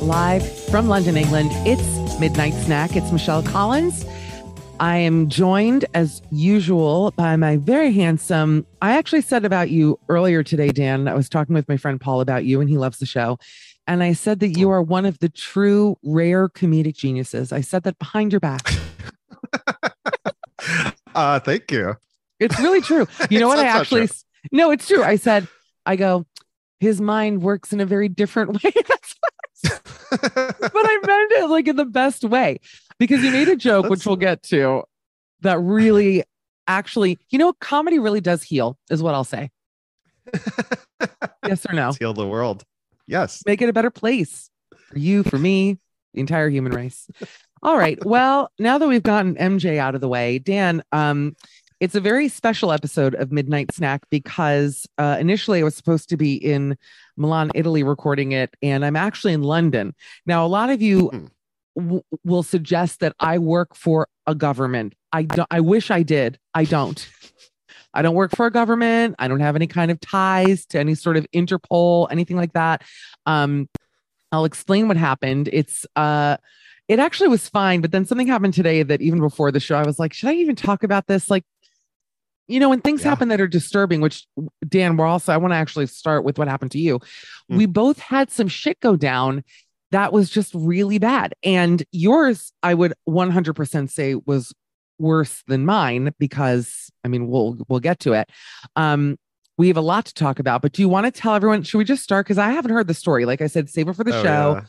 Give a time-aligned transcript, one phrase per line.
[0.00, 1.50] Live from London, England.
[1.66, 2.96] It's Midnight Snack.
[2.96, 4.04] It's Michelle Collins.
[4.80, 8.66] I am joined as usual by my very handsome.
[8.80, 11.06] I actually said about you earlier today, Dan.
[11.06, 13.38] I was talking with my friend Paul about you, and he loves the show.
[13.86, 17.52] And I said that you are one of the true rare comedic geniuses.
[17.52, 18.72] I said that behind your back.
[21.14, 21.96] uh, thank you.
[22.38, 23.06] It's really true.
[23.30, 23.58] You know what?
[23.58, 24.08] I actually,
[24.50, 25.02] no, it's true.
[25.02, 25.46] I said,
[25.84, 26.24] I go,
[26.78, 28.72] his mind works in a very different way.
[28.74, 29.32] That's what.
[30.10, 32.60] but I meant it like in the best way
[32.98, 34.84] because you made a joke, which we'll get to,
[35.40, 36.24] that really
[36.66, 39.50] actually, you know, comedy really does heal, is what I'll say.
[41.46, 41.86] yes or no?
[41.86, 42.64] Let's heal the world.
[43.06, 43.42] Yes.
[43.46, 44.50] Make it a better place
[44.88, 45.78] for you, for me,
[46.14, 47.08] the entire human race.
[47.62, 48.02] All right.
[48.04, 51.36] Well, now that we've gotten MJ out of the way, Dan, um,
[51.80, 56.16] it's a very special episode of Midnight Snack because uh, initially I was supposed to
[56.16, 56.76] be in
[57.16, 59.94] Milan, Italy, recording it, and I'm actually in London.
[60.26, 61.26] Now, a lot of you Hmm.
[61.76, 64.94] w- will suggest that I work for a government.
[65.12, 65.48] I don't.
[65.50, 66.38] I wish I did.
[66.54, 67.08] I don't.
[67.94, 69.16] I don't work for a government.
[69.18, 72.82] I don't have any kind of ties to any sort of Interpol, anything like that.
[73.26, 73.68] Um,
[74.30, 75.48] I'll explain what happened.
[75.52, 76.36] It's uh
[76.88, 79.84] it actually was fine, but then something happened today that even before the show, I
[79.84, 81.30] was like, should I even talk about this?
[81.30, 81.44] Like,
[82.50, 83.10] you know, when things Yeah.
[83.10, 84.26] happen that are disturbing, which
[84.68, 86.98] Dan, we're also, I want to actually start with what happened to you.
[87.50, 87.56] Mm.
[87.56, 89.44] We both had some shit go down
[89.92, 91.34] that was just really bad.
[91.42, 94.52] And yours, I would 100% say was
[94.98, 98.28] worse than mine because I mean, we'll we'll get to it.
[98.76, 99.16] Um
[99.58, 101.62] we have a lot to talk about, but do you want to tell everyone?
[101.64, 102.24] Should we just start?
[102.24, 103.24] Because I haven't heard the story.
[103.26, 104.60] Like I said, save it for the Oh, show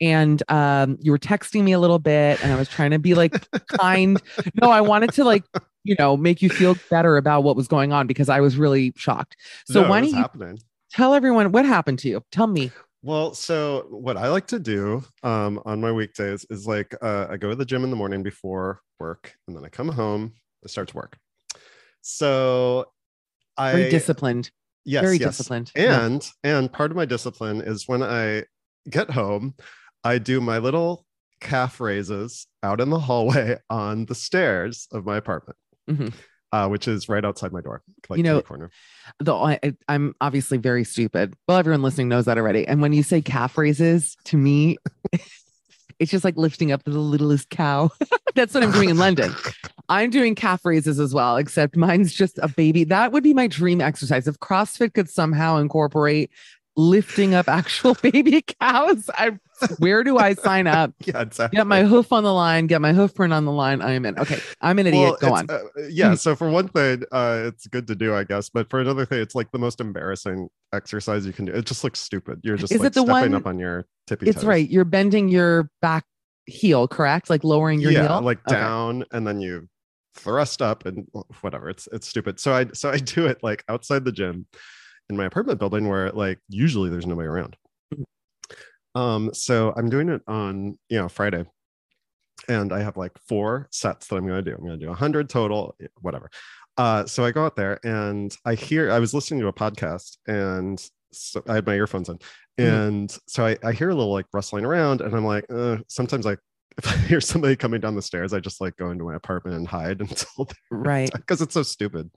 [0.00, 0.08] yeah.
[0.08, 3.14] and um, you were texting me a little bit and i was trying to be
[3.14, 3.34] like
[3.68, 4.20] kind
[4.62, 5.44] no i wanted to like
[5.84, 8.92] you know make you feel better about what was going on because i was really
[8.96, 9.36] shocked
[9.66, 10.58] so No, why don't you happening?
[10.90, 12.70] tell everyone what happened to you tell me
[13.02, 17.38] Well, so what I like to do um, on my weekdays is like uh, I
[17.38, 20.68] go to the gym in the morning before work, and then I come home, I
[20.68, 21.16] start to work.
[22.02, 22.86] So
[23.56, 24.50] I very disciplined
[24.84, 25.30] yes, very yes.
[25.30, 25.72] disciplined.
[25.74, 26.04] Yeah.
[26.04, 28.44] And and part of my discipline is when I
[28.88, 29.54] get home,
[30.04, 31.06] I do my little
[31.40, 35.56] calf raises out in the hallway on the stairs of my apartment.
[35.88, 36.12] Mhm.
[36.52, 38.70] uh, which is right outside my door, like You know- kitty corner.
[39.20, 41.34] Though I, I- I'm obviously very stupid.
[41.46, 42.66] Well, everyone listening knows that already.
[42.66, 44.76] And when you say calf raises, to me,
[45.98, 47.90] it's just like lifting up the littlest cow.
[48.34, 49.32] That's what I'm doing in London.
[49.88, 52.84] I'm doing calf raises as well, except mine's just a baby.
[52.84, 54.26] That would be my dream exercise.
[54.28, 56.30] If CrossFit could somehow incorporate
[56.76, 59.32] lifting up actual baby cows, I
[59.78, 60.92] where do I sign up?
[61.04, 61.56] Yeah, exactly.
[61.56, 63.82] Get my hoof on the line, get my hoof print on the line.
[63.82, 64.18] I am in.
[64.18, 64.38] Okay.
[64.60, 65.14] I'm an idiot.
[65.20, 65.48] Go on.
[65.50, 65.58] uh,
[65.88, 66.14] yeah.
[66.20, 68.48] So for one thing, uh, it's good to do, I guess.
[68.50, 71.52] But for another thing, it's like the most embarrassing exercise you can do.
[71.52, 72.40] It just looks stupid.
[72.44, 74.44] You're just Is like it the stepping one- up on your tippy It's toes.
[74.44, 74.68] right.
[74.68, 76.04] You're bending your back
[76.46, 77.30] heel, correct?
[77.30, 78.20] Like lowering your yeah, heel.
[78.22, 78.56] like Okay.
[78.56, 79.68] down, and then you
[80.16, 81.06] thrust up and
[81.40, 81.68] whatever.
[81.70, 82.38] It's it's stupid.
[82.40, 84.46] So I so I do it like outside the gym
[85.08, 87.56] in my apartment building where like usually there's nobody around.
[88.94, 91.44] Um, so I'm doing it on you know Friday,
[92.48, 94.56] and I have like four sets that I'm going to do.
[94.56, 96.30] I'm going to do 100 total, whatever.
[96.76, 100.16] Uh, so I go out there and I hear I was listening to a podcast
[100.26, 100.82] and
[101.12, 102.18] so I had my earphones in,
[102.58, 106.26] and so I, I hear a little like rustling around, and I'm like, uh, sometimes
[106.26, 106.36] I
[106.78, 109.56] if I hear somebody coming down the stairs, I just like go into my apartment
[109.56, 111.10] and hide until Right.
[111.14, 112.10] because it's so stupid.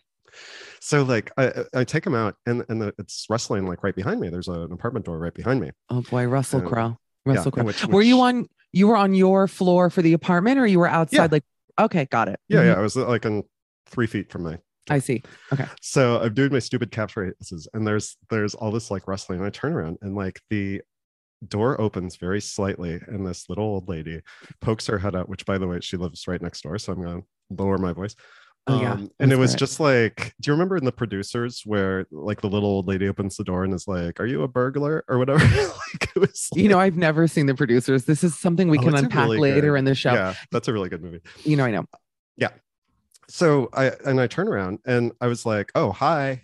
[0.80, 4.20] So like I, I take him out and and the, it's rustling like right behind
[4.20, 4.30] me.
[4.30, 5.72] There's an apartment door right behind me.
[5.90, 6.98] Oh boy, Russell Um, Crowe.
[7.26, 7.64] yeah, Russell Crowe.
[7.64, 10.88] which- were you on you were on your floor for the apartment or you were
[10.88, 11.28] outside Yeah.
[11.32, 11.44] like
[11.80, 12.40] okay, got it.
[12.48, 12.66] Yeah, Mhm.
[12.66, 12.74] yeah.
[12.74, 13.44] I was like on
[13.88, 14.60] three feet from my
[14.90, 15.24] I see.
[15.54, 15.66] Okay.
[15.82, 19.48] So I'm doing my stupid calf raises, and there's there's all this like rustling, and
[19.48, 20.82] I turn around and like the
[21.48, 24.22] door opens very slightly, and this little old lady
[24.62, 25.30] pokes her head out.
[25.30, 28.16] Which, by the way, she lives right next door, so I'm gonna lower my voice.
[28.68, 28.94] Oh, yeah.
[28.94, 29.58] Um, and it was it.
[29.58, 33.36] just like, do you remember in the producers where like the little old lady opens
[33.36, 35.44] the door and is like, "Are you a burglar?" or whatever?
[35.56, 36.48] like it was.
[36.56, 38.06] You know, I've never seen the producers.
[38.06, 40.14] This is something we Oh, can unpack really later good- in the show.
[40.14, 41.20] Yeah, that's a really good movie.
[41.44, 41.86] You know, I know.
[42.38, 42.50] Yeah.
[43.28, 46.44] So I and I turn around and I was like, "Oh, hi,"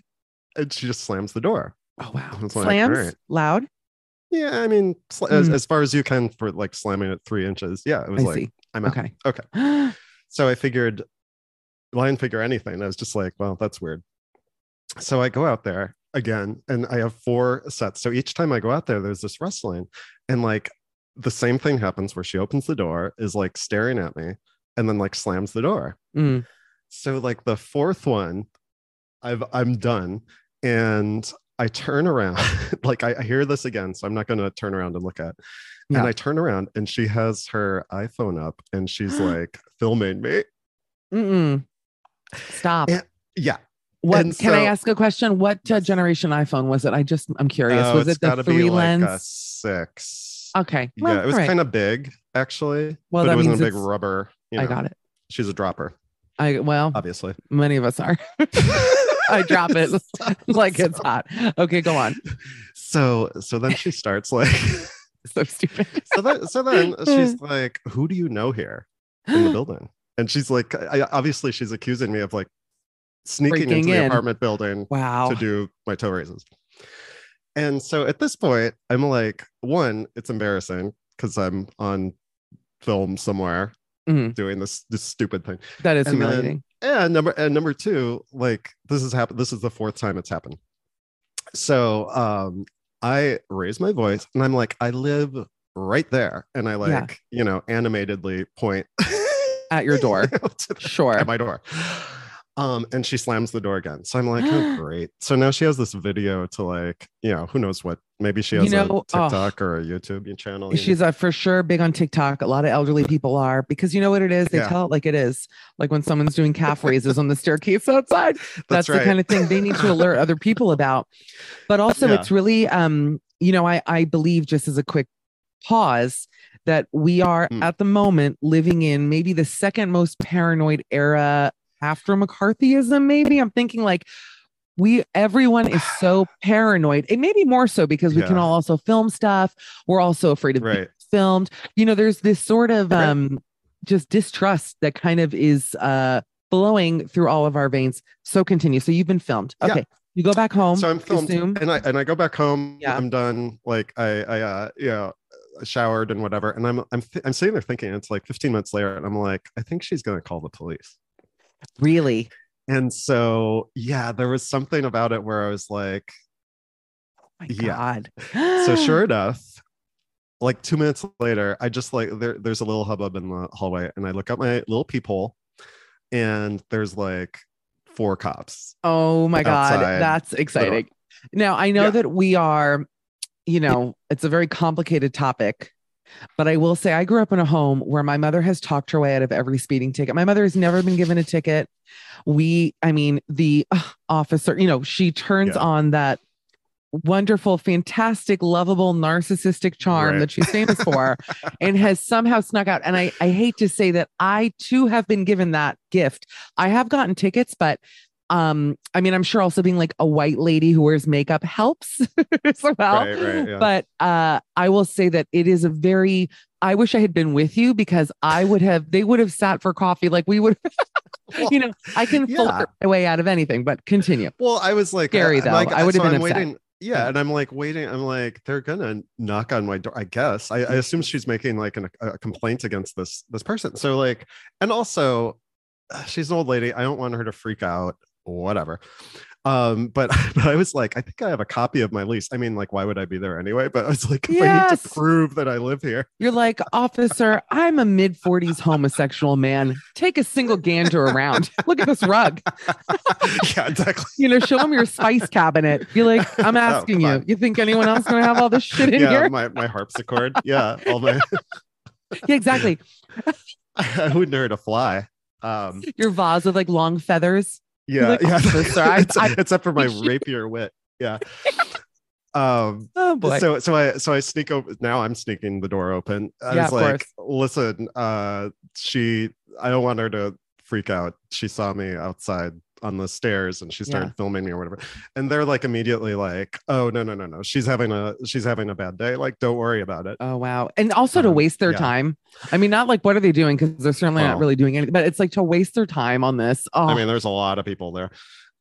[0.58, 1.74] and she just slams the door.
[2.02, 2.38] Oh wow.
[2.42, 3.16] It's like, Slams all right.
[3.30, 3.66] loud.
[4.32, 5.54] Yeah, I mean, sl- as, Mm.
[5.54, 7.82] as far as you can for like slamming it three inches.
[7.86, 8.52] Yeah, it was I like, see.
[8.74, 8.98] I'm out.
[8.98, 9.14] Okay.
[9.26, 9.92] Okay.
[10.32, 11.02] So I figured,
[11.94, 12.82] well, I didn't figure anything.
[12.82, 14.04] I was just like, well, that's weird.
[15.00, 18.02] So I go out there again, and I have four sets.
[18.02, 19.88] So each time I go out there, there's this wrestling,
[20.28, 20.70] and like
[21.16, 24.34] the same thing happens where she opens the door, is like staring at me,
[24.78, 25.98] and then like slams the door.
[26.16, 26.46] Mm.
[26.90, 28.46] So like the fourth one,
[29.22, 30.22] I've I'm done,
[30.64, 32.40] and I turn around,
[32.84, 35.20] like I, I hear this again, so I'm not going to turn around and look
[35.20, 35.36] at.
[35.90, 36.00] Yeah.
[36.00, 40.44] And I turn around, and she has her iPhone up, and she's like filming me.
[41.14, 41.66] Mm-mm.
[42.36, 42.90] Stop.
[42.90, 43.02] Yeah.
[43.36, 43.58] Yeah,
[44.02, 45.40] what and can I ask a question?
[45.40, 46.94] What uh, generation iPhone was it?
[46.94, 47.86] I just I'm curious.
[47.88, 49.04] Oh, was it the gotta three be like lens?
[49.04, 50.52] a six.
[50.58, 50.92] Okay.
[50.98, 54.30] yeah, it was kind of big actually, Well, but that it wasn't a big rubber.
[54.52, 54.98] You I got it.
[55.30, 55.94] She's a dropper,
[56.38, 57.36] I well, obviously.
[57.50, 58.18] many of us are.
[59.30, 59.92] I drop it
[60.48, 61.28] like it's hot.
[61.58, 62.16] Okay, go on.
[62.74, 64.50] So so then she starts like
[65.28, 65.88] So stupid.
[66.14, 68.88] so then so then she's like, "Who do you know here
[69.28, 69.90] in the building?"
[70.20, 72.48] And she's like, I, obviously she's accusing me of like
[73.26, 74.06] sneaking Breaking into the in.
[74.08, 75.30] apartment building Wow.
[75.30, 76.44] to do my toe raises.
[77.56, 82.14] And so at this point, I'm like, one, it's embarrassing because I'm on
[82.82, 83.74] film somewhere
[84.10, 84.34] Mhm.
[84.34, 85.60] doing this this stupid thing.
[85.84, 86.64] That is And then- humiliating.
[86.82, 89.40] And number and number two, like this has happened.
[89.40, 90.58] This is the fourth time it's happened.
[91.54, 92.66] So um
[93.02, 95.34] I raise my voice and I'm like, I live
[95.76, 96.46] right there.
[96.56, 96.90] And I like,
[97.32, 97.38] Yeah.
[97.40, 98.86] you know, animatedly point
[99.72, 100.26] At your door.
[100.80, 101.18] Sure.
[101.18, 101.62] at my door.
[102.58, 104.04] Um, and she slams the door again.
[104.04, 105.12] So I'm like, oh, great.
[105.22, 108.00] So now she has this video to like, you know, who knows what?
[108.20, 109.00] Maybe she You has know, a oh.
[109.08, 110.72] TikTok or a YouTube channel.
[110.72, 110.78] you?
[110.78, 112.42] She's uh, for sure big on TikTok.
[112.42, 114.48] A lot of elderly people are because you know what it is.
[114.48, 114.68] They Yeah.
[114.68, 115.48] tell it like it is.
[115.78, 118.36] Like when someone's doing calf raises on the staircase outside.
[118.68, 119.06] That's, the right.
[119.06, 121.08] kind of thing they need to alert other people about.
[121.70, 122.16] But also, Yeah.
[122.16, 125.08] it's really, um, you know, I I believe just as a quick
[125.66, 126.28] pause
[126.70, 127.64] that we are Mm.
[127.64, 133.06] at the moment living in maybe the second most paranoid era after McCarthyism.
[133.06, 134.06] Maybe I'm thinking like
[134.78, 137.06] we everyone is so paranoid.
[137.10, 139.54] It may be more so because we can all also film stuff.
[139.88, 140.88] We're also afraid of being Right.
[141.12, 141.50] filmed.
[141.76, 143.06] You know, there's this sort of Right.
[143.10, 143.40] um
[143.86, 146.22] just distrust that kind of is uh
[146.52, 148.02] flowing through all of our veins.
[148.24, 148.80] So continue.
[148.80, 149.56] So you've been filmed.
[149.62, 149.72] Yeah.
[149.72, 149.86] Okay.
[150.16, 150.78] You go back home.
[150.78, 151.58] so I'm filmed assume.
[151.62, 152.78] and I and I go back home.
[152.82, 152.96] Yeah.
[152.98, 153.60] I'm done.
[153.66, 155.14] Like I I uh know
[155.64, 156.52] showered and whatever.
[156.52, 159.18] And I'm I'm th- I'm sitting there thinking it's like 15 minutes later, and I'm
[159.18, 160.98] like, I think she's gonna call the police.
[161.80, 162.30] Really?
[162.68, 166.12] And so yeah, there was something about it where I was like,
[167.24, 167.76] oh my Yeah.
[167.76, 168.10] God.
[168.66, 169.42] so sure enough
[170.42, 173.92] like two minutes later i just like there, there's a little hubbub in the hallway
[173.98, 175.36] and i look out my little peephole
[176.14, 177.38] and there's like
[177.96, 178.76] four cops.
[178.84, 179.82] Oh my God.
[179.82, 180.88] That's exciting.
[181.34, 181.90] Now, I know Yeah.
[181.92, 182.86] that we are,
[183.50, 185.74] you know, it's a very complicated topic,
[186.38, 188.92] but I will say I grew up in a home where my mother has talked
[188.92, 190.16] her way out of every speeding ticket.
[190.16, 191.68] My mother has never been given a ticket.
[192.26, 195.62] We, I mean, the uh, officer, you know, she turns Yeah.
[195.62, 196.20] on that
[196.92, 200.20] wonderful, fantastic, lovable, narcissistic charm Right.
[200.20, 201.18] that she's famous for
[201.62, 202.82] and has somehow snuck out.
[202.84, 206.26] And I, I hate to say that I too have been given that gift.
[206.58, 207.80] I have gotten tickets, but
[208.30, 212.00] um, I mean, I'm sure also being like a white lady who wears makeup helps
[212.46, 213.06] as well.
[213.06, 213.58] Right, right, yeah.
[213.58, 216.30] But uh, I will say that it is a very.
[216.62, 218.92] I wish I had been with you because I would have.
[218.92, 220.58] They would have sat for coffee like we would.
[221.52, 222.36] you know, I can yeah.
[222.36, 223.64] filter my way out of anything.
[223.64, 224.30] But continue.
[224.40, 225.52] Well, I was like, Scary, uh, though.
[225.52, 226.38] like, I would have so been I'm upset.
[226.38, 226.58] waiting.
[226.82, 227.90] Yeah, and I'm like waiting.
[227.90, 229.94] I'm like, they're gonna knock on my door.
[229.98, 230.52] I guess.
[230.52, 233.76] I, I assume she's making like an, a complaint against this this person.
[233.76, 234.28] So like,
[234.62, 235.40] and also,
[235.92, 236.74] uh, she's an old lady.
[236.74, 237.96] I don't want her to freak out.
[238.30, 238.80] Whatever.
[239.46, 242.28] Um, but but I was like, I think I have a copy of my lease.
[242.32, 243.70] I mean, like, why would I be there anyway?
[243.70, 246.08] But I was like, if I need to prove that I live here.
[246.20, 249.76] You're like, officer, I'm a mid 40s homosexual man.
[249.96, 251.50] Take a single gander around.
[251.66, 252.42] Look at this rug.
[253.56, 254.06] yeah, exactly.
[254.18, 255.92] You know, show him your spice cabinet.
[255.94, 257.26] Be like, I'm asking come you.
[257.28, 259.30] You think anyone else gonna have all this shit in Yeah, here?
[259.30, 260.34] my, my harpsichord.
[260.44, 261.20] Yeah, all my
[262.28, 262.80] Yeah, exactly.
[263.76, 265.08] I wouldn't her to fly.
[265.42, 267.62] Um, Your vase with like long feathers.
[267.90, 268.36] Yeah, like, yeah.
[268.36, 270.72] "Officer, I- It's- I except for my rapier wit.
[271.00, 271.18] Yeah.
[272.36, 272.90] Um.
[272.96, 273.40] Oh boy.
[273.40, 274.76] So so I so I sneak over.
[274.80, 276.32] Now I'm sneaking the door open.
[276.44, 279.30] I Yeah, was like, listen, uh, she.
[279.60, 281.16] I don't want her to freak out.
[281.32, 282.54] She saw me outside
[282.84, 284.14] on the stairs and she started Yeah.
[284.18, 284.80] filming me or whatever.
[285.16, 288.70] And they're like immediately like, oh no no no no, she's having a she's having
[288.70, 289.16] a bad day.
[289.16, 290.18] Like don't worry about it.
[290.20, 290.70] Oh wow.
[290.78, 291.78] And also to Um, waste their yeah.
[291.78, 292.18] time.
[292.52, 293.58] I mean, not like what are they doing?
[293.58, 294.40] Because they're certainly not Oh.
[294.40, 296.68] really doing anything, but it's like to waste their time on this.
[296.74, 298.10] Oh I mean, there's a lot of people there.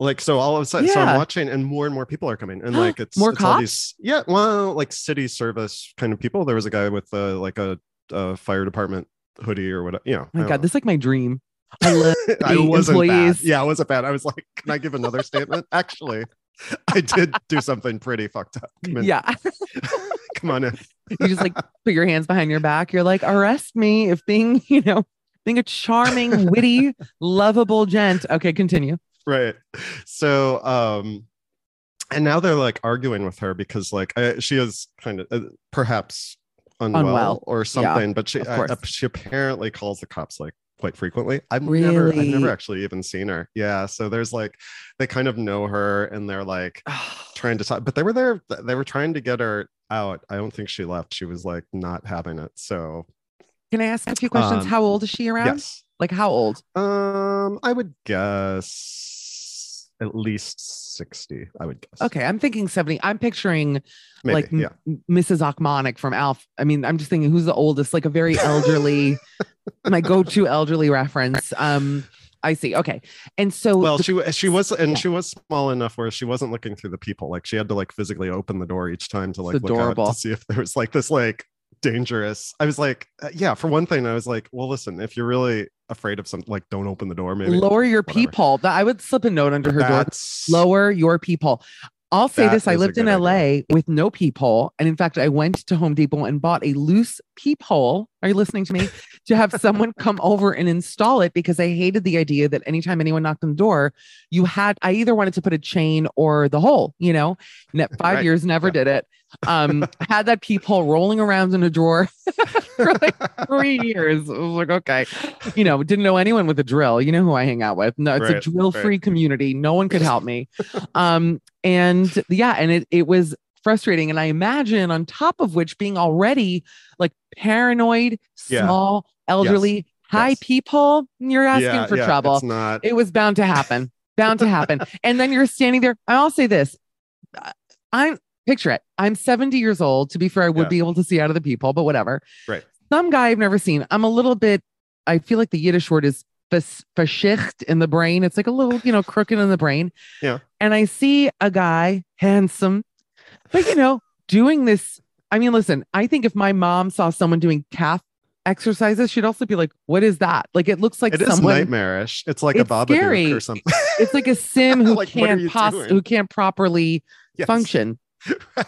[0.01, 2.37] Like so, all of a sudden, so I'm watching, and more and more people are
[2.37, 6.21] coming, and like it's More it's all these, yeah, well, like city service kind of
[6.21, 6.45] people.
[6.45, 7.81] There was a guy with uh, like a,
[8.13, 9.09] a fire department
[9.43, 10.03] hoodie or whatever.
[10.07, 11.41] You know, Oh my god, don't this is like my dream.
[11.83, 12.15] I love.
[12.45, 13.39] I wasn't employees.
[13.39, 13.45] bad.
[13.45, 14.05] Yeah, I wasn't bad.
[14.05, 15.67] I was like, can I give another statement?
[15.73, 16.25] Actually,
[16.93, 18.71] I did do something pretty fucked up.
[18.85, 19.23] Come Yeah.
[20.37, 20.79] come on in.
[21.21, 22.93] you just like put your hands behind your back.
[22.93, 25.05] You're like, arrest me if being, you know,
[25.45, 28.27] being a charming, witty, lovable gent.
[28.29, 28.97] Okay, continue.
[29.27, 29.55] right
[30.07, 31.25] so um
[32.11, 35.41] and now they're like arguing with her because like I, she is kind of uh,
[35.71, 36.39] perhaps
[36.81, 37.45] unwell, Unwell.
[37.47, 41.40] or something but she I- uh, she apparently calls the cops like quite frequently.
[41.50, 43.49] I've never i've never actually even seen her.
[43.54, 44.54] Yeah so there's like
[44.99, 46.82] they kind of know her and they're like
[47.35, 50.25] trying to talk but they were there they were trying to get her out.
[50.28, 51.14] I don't think she left.
[51.14, 53.06] She was like not having it so.
[53.70, 54.64] Can I ask a few questions?
[54.64, 55.47] Um, how old is she around?
[55.47, 55.82] yes.
[56.00, 56.62] Like how old?
[56.76, 59.18] um i would guess
[60.00, 63.00] at least 60 i would guess Okay, I'm thinking 70.
[63.02, 63.83] I'm picturing
[64.25, 65.40] Maybe, like yeah m- Mrs.
[65.40, 66.47] Ochmonek from Alf.
[66.59, 69.19] I mean, I'm just thinking who's the oldest, like a very elderly,
[69.87, 71.52] my go-to elderly reference.
[71.57, 72.05] Um,
[72.43, 72.75] I see.
[72.75, 73.00] Okay.
[73.37, 74.97] And so well the- she she was and yeah.
[74.97, 77.75] she was small enough where she wasn't looking through the people like she had to
[77.75, 80.59] like physically open the door each time to like look out to see if there
[80.59, 81.45] was like this like
[81.81, 85.17] dangerous i was like uh, yeah for one thing i was like well listen if
[85.17, 88.27] you're really afraid of something like don't open the door maybe lower your whatever.
[88.31, 88.59] peephole.
[88.59, 90.05] That I would slip a note under her door.
[90.51, 91.63] Lower your peephole.
[92.11, 93.65] I'll say this: I lived in LA idea.
[93.71, 97.21] with no peephole, and in fact, I went to Home Depot and bought a loose
[97.37, 98.09] peephole.
[98.23, 98.89] Are you listening to me?
[99.27, 103.01] to have someone come over and install it because I hated the idea that anytime
[103.01, 103.93] anyone knocked on the door,
[104.31, 104.79] you had.
[104.83, 106.95] I either wanted to put a chain or the hole.
[106.99, 107.37] You know,
[107.99, 108.25] five Right.
[108.25, 108.73] years never Yeah.
[108.73, 109.07] did it.
[109.47, 112.08] Um, had that peephole rolling around in a drawer
[112.76, 113.14] for like
[113.47, 114.28] three years.
[114.28, 115.06] I was like, okay,
[115.54, 117.00] you know, didn't know anyone with a drill.
[117.00, 117.94] You know who I hang out with.
[117.99, 119.54] No, it's a drill free community.
[119.54, 120.49] No one could help me.
[120.94, 124.08] Um, and yeah, and it it was frustrating.
[124.11, 126.64] And I imagine on top of which being already
[126.99, 128.18] like paranoid,
[128.49, 128.64] Yeah.
[128.64, 130.38] small, elderly, high Yes.
[130.40, 132.40] people, you're asking yeah, for yeah, trouble.
[132.42, 133.90] not It was bound to happen.
[134.16, 134.80] bound to happen.
[135.04, 135.97] And then you're standing there.
[136.06, 136.76] I'll say this.
[137.92, 138.18] I'm
[138.49, 138.83] picture it.
[138.97, 140.11] I'm 70 years old.
[140.11, 140.69] To be fair, I would Yeah.
[140.69, 142.21] be able to see out of the people, but whatever.
[142.49, 142.64] Right.
[142.90, 143.87] Some guy I've never seen.
[143.90, 144.62] I'm a little bit,
[145.07, 146.25] I feel like the Yiddish word is
[146.97, 148.25] faschicht in the brain.
[148.25, 149.93] It's like a little, you know, crooked in the brain.
[150.23, 150.38] Yeah.
[150.61, 152.85] And I see a guy, handsome,
[153.52, 155.00] but you know, doing this.
[155.31, 158.00] I mean, listen, I think if my mom saw someone doing calf
[158.47, 160.47] exercises, she'd also be like, what is that?
[160.55, 163.62] Like, it looks like it is someone nightmarish it's like It's a babadook or something
[163.99, 165.88] it's like a sim who Like, can't doing?
[165.90, 167.05] who can't properly
[167.37, 167.47] Yes.
[167.47, 167.99] function.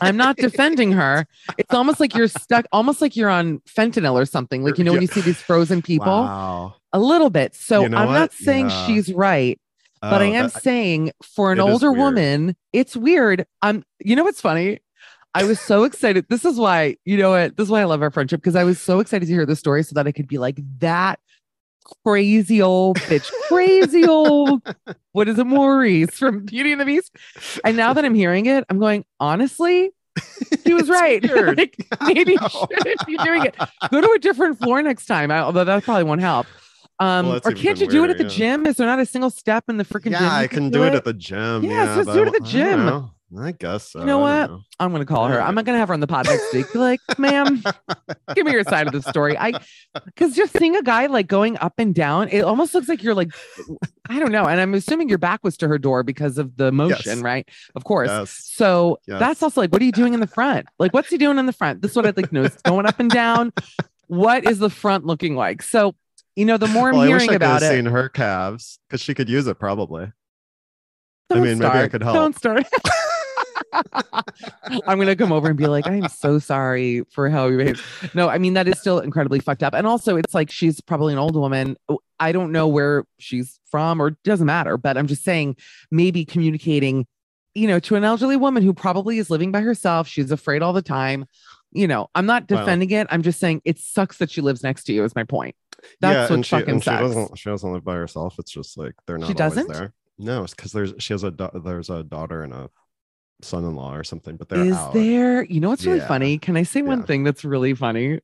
[0.01, 1.27] I'm not defending her.
[1.59, 4.63] It's almost like you're stuck, almost like you're on fentanyl or something.
[4.65, 7.55] Like you know when you see these frozen people, wow a little bit.
[7.55, 8.87] So You know I'm not saying Yeah.
[8.87, 9.61] she's right,
[10.03, 13.47] but I Oh, am that- saying for an older woman, it's weird.
[13.63, 14.81] I'm, you know what's funny?
[15.33, 16.27] I was so excited.
[16.29, 17.57] This is why, you know what?
[17.57, 19.55] This is why I love our friendship because I was so excited to hear the
[19.55, 21.21] story so that I could be like, that
[22.05, 24.63] crazy old bitch, crazy old,
[25.13, 27.15] what is it, Maurice from Beauty and the Beast?
[27.65, 29.91] And now that I'm hearing it, I'm going, honestly,
[30.65, 31.23] he was right.
[31.57, 33.57] like, maybe you shouldn't be doing it.
[33.91, 36.47] Go to a different floor next time, I- although that probably won't help.
[36.99, 38.29] Um, Well, or can't you do it at the yeah.
[38.31, 38.67] gym?
[38.67, 40.13] Is there not a single step in the freaking gym?
[40.13, 41.65] yeah, you I can do it at the gym.
[41.65, 43.11] Yeah, Yeah, so but do it at the gym.
[43.39, 44.01] I guess so.
[44.01, 44.51] You know what?
[44.51, 44.63] know.
[44.81, 45.41] I'm gonna call her.
[45.41, 46.75] I'm not gonna have her on the pod next week.
[46.75, 47.63] Like, ma'am,
[48.35, 49.39] give me your side of the story.
[49.39, 49.53] I
[50.05, 53.15] because just seeing a guy like going up and down, it almost looks like you're
[53.15, 53.31] like,
[54.09, 54.47] I don't know.
[54.47, 57.23] And I'm assuming your back was to her door because of the motion, Yes.
[57.23, 57.49] right?
[57.77, 58.09] Of course.
[58.11, 58.51] Yes.
[58.53, 59.21] So Yes.
[59.21, 60.67] that's also like, what are you doing in the front?
[60.81, 61.83] Like, what's he doing in the front?
[61.83, 62.43] This is what I'd like to know.
[62.43, 63.53] Is it going up and down?
[64.09, 65.63] What is the front looking like?
[65.63, 65.95] So,
[66.35, 68.09] you know, the more I'm Well, I wish hearing I could about it, seen her
[68.09, 70.11] calves because she could use it probably.
[71.33, 72.15] I don't mean, maybe I could help.
[72.17, 72.67] Don't start.
[73.73, 77.83] I'm gonna come over and be like, I'm so sorry for how you behaved.
[78.15, 79.75] No, I mean that is still incredibly fucked up.
[79.75, 81.77] And also, it's like she's probably an old woman.
[81.89, 84.77] Oh, I don't know where she's from, or doesn't matter.
[84.77, 85.57] But I'm just saying,
[85.91, 87.07] maybe communicating,
[87.55, 90.09] you know, to an elderly woman who probably is living by herself.
[90.09, 91.27] She's afraid all the time.
[91.73, 93.07] You know, I'm not defending it.
[93.11, 95.05] I'm just saying it sucks that she lives next to you.
[95.05, 95.55] Is my point.
[96.01, 97.03] That's yeah, what she, fucking and she sucks.
[97.03, 97.39] doesn't.
[97.39, 98.37] She doesn't live by herself.
[98.39, 99.69] It's just like they're not She doesn't?
[99.69, 99.93] there.
[100.19, 102.69] No, it's because there's she has a da- there's a daughter and a
[103.45, 104.93] son-in-law or something, but they're Is out.
[104.93, 105.45] there?
[105.45, 106.07] You know what's really Yeah.
[106.09, 106.39] funny?
[106.39, 107.05] Can I say one Yeah.
[107.07, 108.21] thing that's really funny?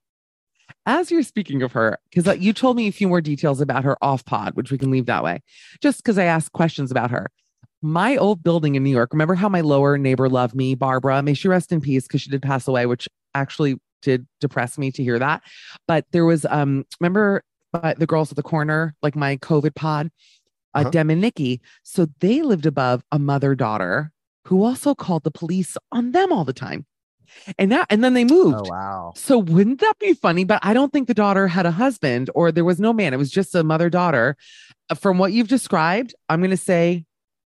[0.84, 3.96] As you're speaking of her, because you told me a few more details about her
[4.02, 5.42] off pod, which we can leave that way,
[5.80, 7.30] just because I asked questions about her.
[7.82, 11.22] My old building in New York, remember how my lower neighbor loved me, Barbara?
[11.22, 14.90] May she rest in peace because she did pass away, which actually did depress me
[14.92, 15.42] to hear that.
[15.86, 17.42] But there was, um, remember
[17.74, 20.10] uh, the girls at the corner, like my COVID pod,
[20.74, 20.90] uh, Uh-huh.
[20.90, 21.60] Dem and Nikki.
[21.82, 24.12] So they lived above a mother daughter
[24.46, 26.86] who also called the police on them all the time.
[27.58, 28.56] And that, and then they moved.
[28.56, 29.12] Oh wow.
[29.16, 30.44] So wouldn't that be funny?
[30.44, 33.12] But I don't think the daughter had a husband or there was no man.
[33.12, 34.36] It was just a mother daughter.
[34.88, 37.04] Uh, From what you've described, I'm going to say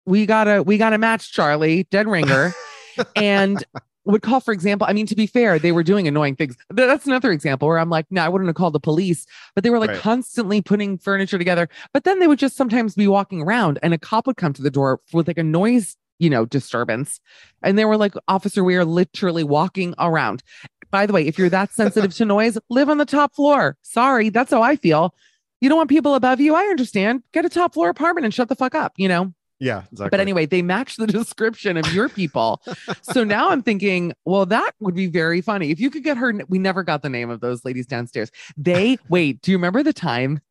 [0.05, 2.53] we got to we got to match Charlie, dead ringer,
[3.15, 3.63] and
[4.05, 4.87] would call for example.
[4.89, 6.55] I mean, to be fair, they were doing annoying things.
[6.69, 9.69] That's another example where I'm like, no, I wouldn't have called the police, but they
[9.69, 9.99] were like Right.
[9.99, 11.67] constantly putting furniture together.
[11.93, 14.61] But then they would just sometimes be walking around, and a cop would come to
[14.61, 17.19] the door with like a noise, you know, disturbance,
[17.63, 20.43] and they were like, "Officer, we are literally walking around."
[20.89, 23.77] By the way, if you're that sensitive to noise, live on the top floor.
[23.81, 25.13] Sorry, that's how I feel.
[25.59, 26.55] You don't want people above you.
[26.55, 27.23] I understand.
[27.33, 29.33] Get a top floor apartment and shut the fuck up, you know?
[29.59, 30.09] Yeah, exactly.
[30.09, 32.61] But anyway, they match the description of your people.
[33.01, 35.71] so now I'm thinking, well, that would be very funny.
[35.71, 38.29] If you could get her, we never got the name of those ladies downstairs.
[38.55, 40.41] They, wait, do you remember the time?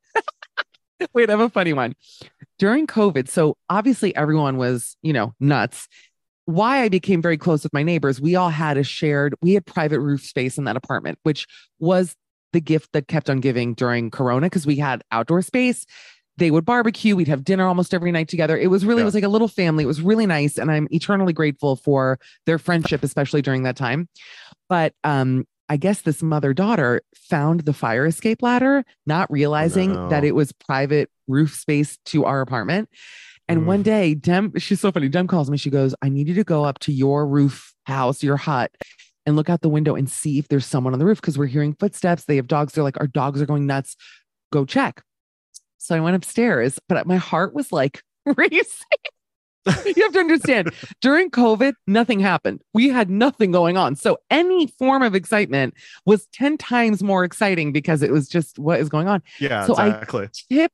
[1.14, 1.94] wait, I have a funny one.
[2.58, 5.88] During COVID, so obviously everyone was, you know, nuts.
[6.46, 9.66] Why I became very close with my neighbors, we all had a shared, we had
[9.66, 11.46] private roof space in that apartment, which
[11.80, 12.14] was
[12.52, 15.84] the gift that kept on giving during Corona because we had outdoor space.
[16.38, 18.56] They would barbecue we'd have dinner almost every night together.
[18.56, 19.84] It was really it was like a little family.
[19.84, 24.08] It was really nice and i'm eternally grateful for their friendship especially during that time.
[24.68, 30.24] But um i guess this mother daughter found the fire escape ladder not realizing that
[30.24, 32.88] it was private roof space to our apartment.
[33.48, 33.84] And one Mm.
[33.84, 35.56] day dem she's so funny dem calls me.
[35.56, 38.70] She goes i need you to go up to your roof house your hut
[39.24, 41.46] and look out the window and see if there's someone on the roof because we're
[41.46, 42.24] hearing footsteps.
[42.24, 42.72] They have dogs.
[42.72, 43.96] They're like our dogs are going nuts.
[44.52, 45.02] Go check.
[45.78, 48.02] So I went upstairs, but my heart was like
[48.36, 48.86] racing.
[49.96, 52.62] you have to understand, during COVID, nothing happened.
[52.74, 53.96] We had nothing going on.
[53.96, 55.74] So any form of excitement
[56.04, 59.22] was 10 times more exciting because it was just what is going on.
[59.40, 60.28] yeah, so I- exactly.
[60.50, 60.72] Tip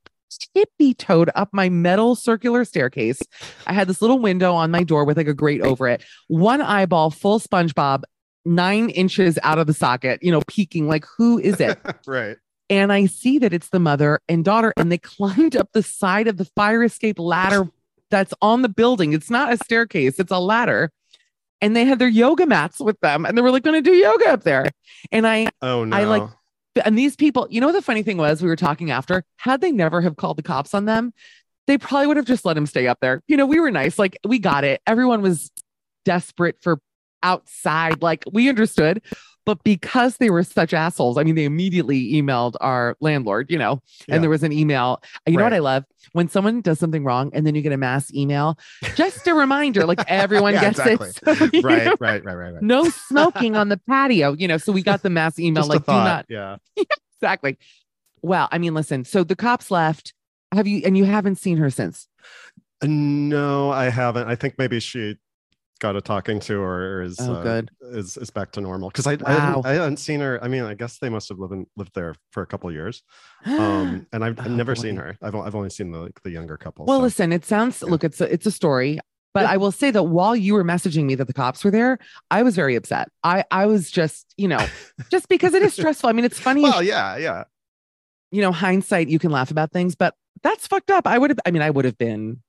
[0.55, 3.21] tippy toed up my metal circular staircase.
[3.67, 6.03] I had this little window on my door with like a grate over it.
[6.27, 8.03] One eyeball, full SpongeBob,
[8.45, 11.79] nine inches out of the socket, you know, peeking like, who is it?
[12.07, 12.37] right.
[12.69, 16.27] and I see that it's the mother and daughter, and they climbed up the side
[16.27, 17.69] of the fire escape ladder
[18.13, 19.11] that's on the building.
[19.13, 20.91] It's not a staircase, it's a ladder.
[21.61, 23.95] And they had their yoga mats with them, and they were like going to do
[23.95, 24.69] yoga up there.
[25.11, 25.97] And I, Oh no.
[25.97, 26.29] I like-
[26.85, 29.71] and these people, you know, the funny thing was, we were talking after, had they
[29.71, 31.13] never have called the cops on them,
[31.67, 33.21] they probably would have just let him stay up there.
[33.27, 34.81] You know, we were nice, like we got it.
[34.85, 35.49] Everyone was
[36.05, 36.79] desperate for
[37.23, 39.01] outside, like we understood.
[39.45, 43.81] But because they were such assholes, I mean, they immediately emailed our landlord, you know,
[44.07, 44.15] Yeah.
[44.15, 45.01] and there was an email.
[45.27, 45.83] You know what I love?
[46.13, 48.57] When someone does something wrong and then you get a mass email,
[48.95, 51.09] just a reminder, like everyone Yeah, gets exactly.
[51.09, 51.19] it.
[51.61, 52.63] So, right, know, right, right, right, right.
[52.63, 54.57] No smoking on the patio, you know.
[54.57, 56.57] So we got the mass email, like, do not Yeah.
[57.17, 57.57] exactly.
[58.21, 60.13] Well, I mean, listen, so the cops left.
[60.53, 62.07] Have you and you haven't seen her since?
[62.83, 64.27] No, I haven't.
[64.27, 65.17] I think maybe she
[65.83, 67.69] got a talking to or is Oh, uh, good.
[67.81, 69.39] is is back to normal because I, I, Wow.
[69.61, 70.39] hadn't, I hadn't seen her.
[70.43, 72.73] I mean, I guess they must have lived in, lived there for a couple of
[72.75, 73.03] years.
[73.45, 75.15] Um, and I've, I've Oh, never seen her.
[75.21, 76.85] I've, o- I've only seen the like, the younger couple.
[76.85, 77.89] Well, so- listen, it sounds Yeah.
[77.91, 78.99] look, it's a it's a story.
[79.33, 79.51] But Yeah.
[79.53, 81.97] I will say that while you were messaging me that the cops were there,
[82.31, 83.09] I was very upset.
[83.23, 84.65] I I was just, you know,
[85.11, 86.09] just because it is stressful.
[86.09, 87.43] I mean, it's funny, well, yeah, yeah.
[88.31, 91.07] you know, hindsight, you can laugh about things, but that's fucked up.
[91.07, 92.41] I would have, I mean, I would have been.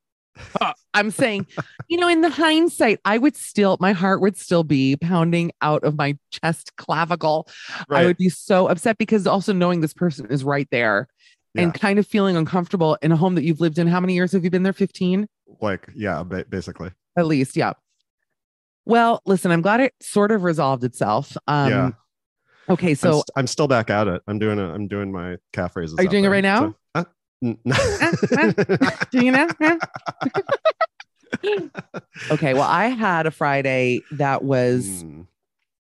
[0.95, 1.47] I'm saying,
[1.89, 5.85] you know, in the hindsight, I would still, my heart would still be pounding out
[5.85, 7.49] of my chest clavicle.
[7.91, 11.09] I would be so upset because also knowing this person is right there
[11.57, 13.87] and kind of feeling uncomfortable in a home that you've lived in.
[13.87, 14.73] How many years have you been there?
[14.73, 15.29] 15
[15.61, 16.91] like yeah, ba- basically.
[17.17, 17.57] at least.
[17.57, 17.75] Yeah.
[18.87, 21.37] Well, listen, I'm glad it sort of resolved itself.
[21.47, 21.91] Um, yeah.
[22.69, 22.91] Okay.
[22.91, 24.23] I'm, So, st- I'm still back at it.
[24.27, 24.63] I'm doing it.
[24.63, 25.99] I'm doing my calf raises.
[25.99, 26.59] Are you doing it right now?
[26.61, 26.71] so- n- no.
[26.71, 26.75] do
[29.13, 29.51] you know?
[32.31, 32.55] Okay.
[32.55, 35.27] Well, I had a Friday that was, Mm,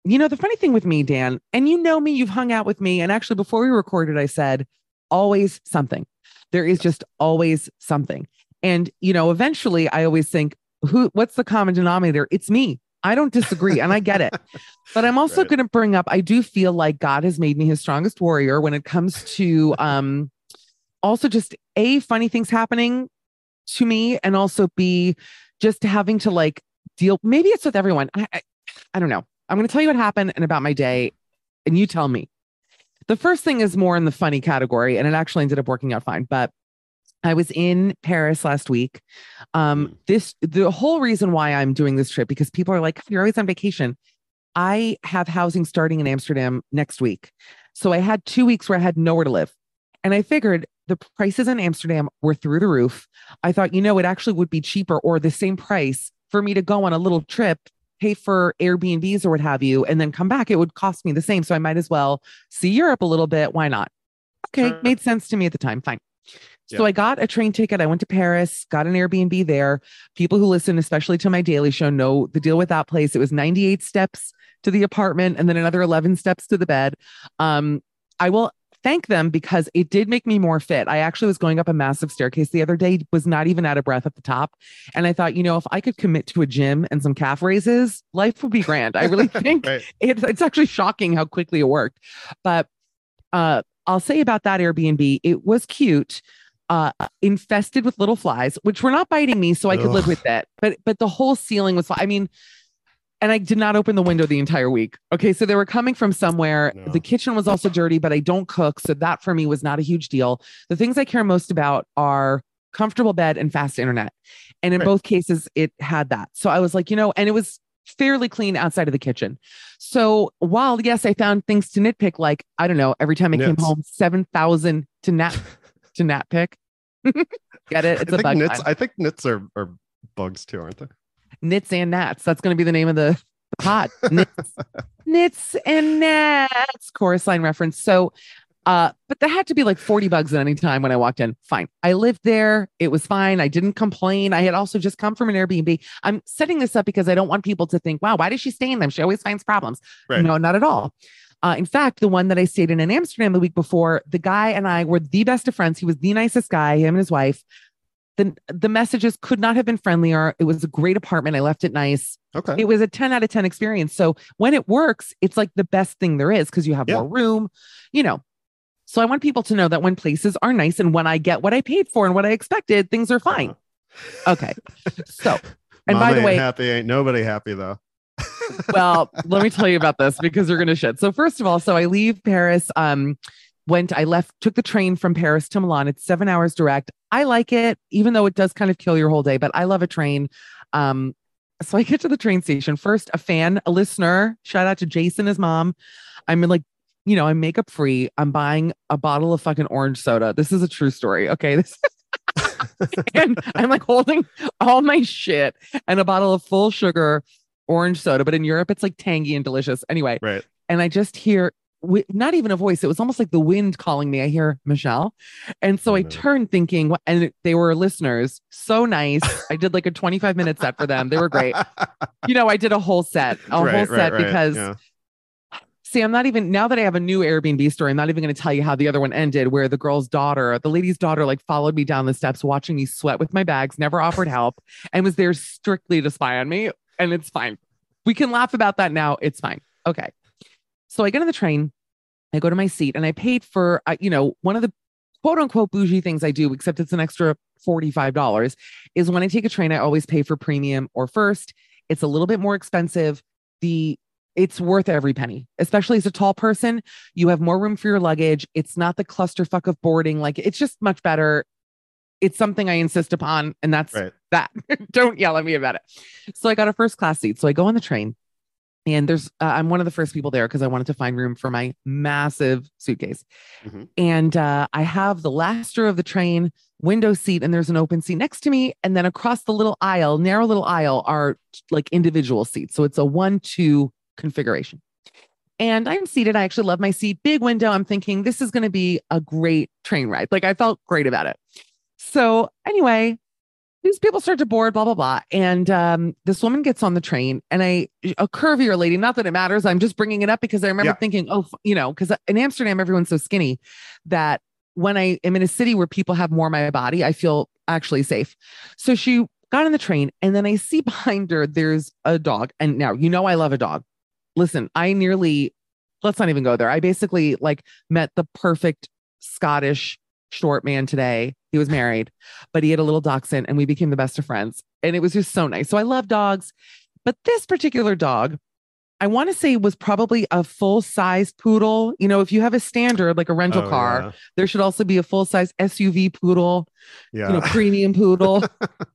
[0.05, 2.65] you know, the funny thing with me, Dan, and you know me, you've hung out
[2.67, 3.01] with me.
[3.01, 4.67] And actually, before we recorded, I said,
[5.09, 6.05] always something.
[6.51, 8.27] There is just always something.
[8.61, 12.27] And, you know, eventually I always think, who, what's the common denominator?
[12.31, 12.79] It's me.
[13.03, 14.33] I don't disagree and I get it.
[14.93, 15.49] But I'm also Right.
[15.49, 18.61] going to bring up, I do feel like God has made me his strongest warrior
[18.61, 20.29] when it comes to um
[21.03, 23.09] also just A, funny things happening
[23.75, 25.15] to me, and also B,
[25.61, 26.61] just having to like
[26.97, 27.19] deal.
[27.23, 28.09] Maybe it's with everyone.
[28.13, 28.41] I, I,
[28.93, 29.23] I don't know.
[29.47, 31.13] I'm going to tell you what happened and about my day,
[31.65, 32.29] and you tell me.
[33.07, 35.93] The first thing is more in the funny category, and it actually ended up working
[35.93, 36.23] out fine.
[36.23, 36.51] But
[37.23, 39.01] I was in Paris last week.
[39.53, 39.97] Um, Mm.
[40.07, 43.37] this the whole reason why I'm doing this trip because people are like, you're always
[43.37, 43.97] on vacation.
[44.55, 47.31] I have housing starting in Amsterdam next week.
[47.73, 49.53] So I had two weeks where I had nowhere to live.
[50.03, 53.07] And I figured the prices in Amsterdam were through the roof.
[53.43, 56.53] I thought, you know, it actually would be cheaper or the same price for me
[56.53, 57.59] to go on a little trip,
[58.01, 60.51] pay for Airbnbs or what have you, and then come back.
[60.51, 61.43] It would cost me the same.
[61.43, 63.53] So I might as well see Europe a little bit.
[63.53, 63.91] Why not?
[64.49, 64.69] Okay.
[64.69, 64.79] Sure.
[64.83, 65.81] Made sense to me at the time.
[65.81, 65.99] Fine.
[66.67, 66.83] So Yeah.
[66.83, 67.81] I got a train ticket.
[67.81, 69.81] I went to Paris, got an Airbnb there.
[70.15, 73.15] People who listen, especially to my daily show, know the deal with that place.
[73.15, 74.31] It was 98 steps
[74.63, 76.95] to the apartment and then another 11 steps to the bed.
[77.39, 77.81] Um,
[78.19, 78.51] I will
[78.83, 80.87] thank them because it did make me more fit.
[80.87, 83.77] I actually was going up a massive staircase the other day, was not even out
[83.77, 84.55] of breath at the top.
[84.93, 87.41] And I thought, you know, if I could commit to a gym and some calf
[87.41, 88.95] raises, life would be grand.
[88.95, 89.83] I really think right.
[89.99, 91.99] it's it's actually shocking how quickly it worked.
[92.43, 92.67] But
[93.33, 96.21] uh, I'll say about that Airbnb, it was cute,
[96.69, 100.25] uh, infested with little flies, which were not biting me, so I could live with
[100.25, 100.47] it.
[100.61, 101.87] But but the whole ceiling was.
[101.89, 102.29] I mean.
[103.21, 104.97] And I did not open the window the entire week.
[105.11, 105.33] Okay.
[105.33, 106.71] So they were coming from somewhere.
[106.75, 106.91] No.
[106.93, 108.79] The kitchen was also dirty, but I don't cook.
[108.79, 110.41] So that for me was not a huge deal.
[110.69, 114.13] The things I care most about are comfortable bed and fast internet.
[114.63, 114.85] And in Right.
[114.85, 116.29] both cases, it had that.
[116.33, 117.59] So I was like, you know, and it was
[117.97, 119.37] fairly clean outside of the kitchen.
[119.79, 123.37] So while yes, I found things to nitpick, like I don't know, every time I
[123.37, 125.33] came home, seven thousand to nap,
[125.95, 126.57] to nap pick.
[127.69, 128.01] Get it?
[128.01, 128.37] It's I a think bug.
[128.37, 128.59] nits.
[128.61, 129.71] I think nits are, are
[130.15, 130.85] bugs too, aren't they?
[131.41, 132.23] Nits and Nats.
[132.23, 133.21] That's going to be the name of the,
[133.59, 133.89] pot.
[134.01, 134.11] pod.
[134.11, 134.55] Nits,
[135.05, 137.81] nits and Nats Chorus line reference.
[137.81, 138.13] So,
[138.65, 141.19] uh, but there had to be like 40 bugs at any time when I walked
[141.19, 141.35] in.
[141.43, 141.69] Fine.
[141.81, 142.69] I lived there.
[142.77, 143.41] It was fine.
[143.41, 144.33] I didn't complain.
[144.33, 145.79] I had also just come from an Airbnb.
[146.03, 148.51] I'm setting this up because I don't want people to think, wow, why does she
[148.51, 148.89] stay in them?
[148.89, 149.79] She always finds problems.
[150.07, 150.21] Right.
[150.23, 150.93] No, not at all.
[151.41, 154.19] Uh, in fact, the one that I stayed in in Amsterdam the week before, the
[154.19, 155.79] guy and I were the best of friends.
[155.79, 157.43] He was the nicest guy, him and his wife.
[158.19, 160.35] The, the messages could not have been friendlier.
[160.39, 161.37] It was a great apartment.
[161.37, 162.17] I left it nice.
[162.35, 162.55] Okay.
[162.57, 163.93] It was a 10 out of 10 experience.
[163.93, 166.95] So when it works, it's like the best thing there is because you have Yeah.
[166.95, 167.49] more room,
[167.93, 168.21] you know.
[168.83, 171.41] So I want people to know that when places are nice and when I get
[171.41, 173.55] what I paid for and what I expected, things are fine.
[174.27, 174.53] Okay.
[175.05, 175.37] So,
[175.87, 177.79] and Mama by the way, happy ain't nobody happy though.
[178.73, 180.99] well, let me tell you about this because you're gonna shit.
[180.99, 182.69] So first of all, so I leave Paris.
[182.75, 183.17] Um,
[183.69, 185.87] went I left, took the train from Paris to Milan.
[185.87, 186.91] It's seven hours direct.
[187.11, 189.63] I like it, even though it does kind of kill your whole day, but I
[189.63, 190.29] love a train.
[190.73, 191.15] Um,
[191.61, 192.75] so I get to the train station.
[192.75, 195.75] First, a fan, a listener, shout out to Jason, his mom.
[196.27, 196.63] I'm like,
[197.05, 198.09] you know, I'm makeup free.
[198.17, 200.33] I'm buying a bottle of fucking orange soda.
[200.35, 201.29] This is a true story.
[201.29, 201.55] Okay.
[201.55, 201.77] This
[203.13, 204.25] and I'm like holding
[204.59, 205.55] all my shit
[205.87, 207.23] and a bottle of full sugar
[207.67, 209.83] orange soda, but in Europe it's like tangy and delicious.
[209.89, 210.43] Anyway, Right.
[210.67, 212.83] and I just hear not even a voice.
[212.83, 214.21] It was almost like the wind calling me.
[214.21, 215.13] I hear Michelle,
[215.61, 216.09] and so I mm-hmm.
[216.09, 219.21] turned thinking, and they were listeners, so nice.
[219.49, 221.09] I did like a 25 minute set for them.
[221.09, 221.55] They were great.
[222.27, 224.55] You know, I did a whole set, a whole set because.
[224.55, 224.75] yeah.
[225.83, 227.89] See, I'm not even now that I have a new Airbnb story.
[227.89, 230.07] I'm not even going to tell you how the other one ended, where the girl's
[230.07, 233.43] daughter, the lady's daughter, like followed me down the steps, watching me sweat with my
[233.43, 234.61] bags, never offered help,
[234.93, 236.69] and was there strictly to spy on me.
[236.99, 237.57] And it's fine.
[238.05, 239.17] We can laugh about that now.
[239.19, 239.61] It's fine.
[239.87, 240.11] Okay.
[240.89, 241.71] So I get on the train,
[242.33, 244.73] I go to my seat, and I paid for, uh, you know, one of the
[245.23, 248.55] quote unquote bougie things I do, except it's an extra $45,
[248.95, 251.53] is when I take a train, I always pay for premium or first.
[251.89, 253.21] It's a little bit more expensive.
[253.61, 253.97] The
[254.35, 256.81] it's worth every penny, especially as a tall person.
[257.13, 258.47] You have more room for your luggage.
[258.53, 260.21] It's not the clusterfuck of boarding.
[260.21, 261.45] Like it's just much better.
[262.21, 264.13] It's something I insist upon, and that's Right.
[264.31, 264.51] that.
[264.91, 265.81] Don't yell at me about it.
[266.35, 267.39] So I got a first class seat.
[267.39, 268.15] So I go on the train,
[268.85, 271.15] and there's uh, I'm one of the first people there because I wanted to find
[271.17, 273.23] room for my massive suitcase.
[273.65, 273.87] Mhm.
[273.97, 277.77] And uh, I have the last row of the train window seat, and there's an
[277.77, 281.37] open seat next to me, and then across the little aisle, narrow little aisle, are
[281.71, 282.73] like individual seats.
[282.75, 284.81] So it's a one-two configuration.
[285.59, 286.37] And I'm seated.
[286.37, 287.19] I actually love my seat.
[287.21, 287.69] Big window.
[287.71, 290.29] I'm thinking this is going to be a great train ride.
[290.31, 291.35] Like I felt great about it.
[291.97, 293.19] So anyway,
[293.83, 295.21] these people start to board, blah, blah, blah.
[295.31, 297.87] And um, this woman gets on the train and I,
[298.17, 299.65] a curvier lady, not that it matters.
[299.65, 300.95] I'm just bringing it up because I remember Yeah.
[300.95, 303.59] thinking, oh, you know, because in Amsterdam, everyone's so skinny
[304.05, 304.41] that
[304.73, 307.49] when I am in a city where people have more of my body, I feel
[307.69, 308.35] actually safe.
[308.75, 312.51] So she got on the train and then I see behind her, there's a dog.
[312.59, 313.83] And now, you know, I love a dog.
[314.35, 315.53] Listen, I nearly,
[316.03, 316.69] let's not even go there.
[316.69, 318.89] I basically like met the perfect
[319.19, 319.97] Scottish
[320.29, 321.35] short man today.
[321.51, 322.11] He was married,
[322.53, 324.63] but he had a little dachshund and we became the best of friends.
[324.83, 325.69] And it was just so nice.
[325.69, 326.53] So I love dogs.
[327.05, 328.37] But this particular dog,
[329.01, 331.93] I want to say was probably a full size poodle.
[331.99, 334.83] You know, if you have a standard like a rental Oh, car, there should also
[334.83, 336.67] be a full size SUV poodle,
[337.13, 337.27] Yeah.
[337.27, 338.43] you know, premium poodle.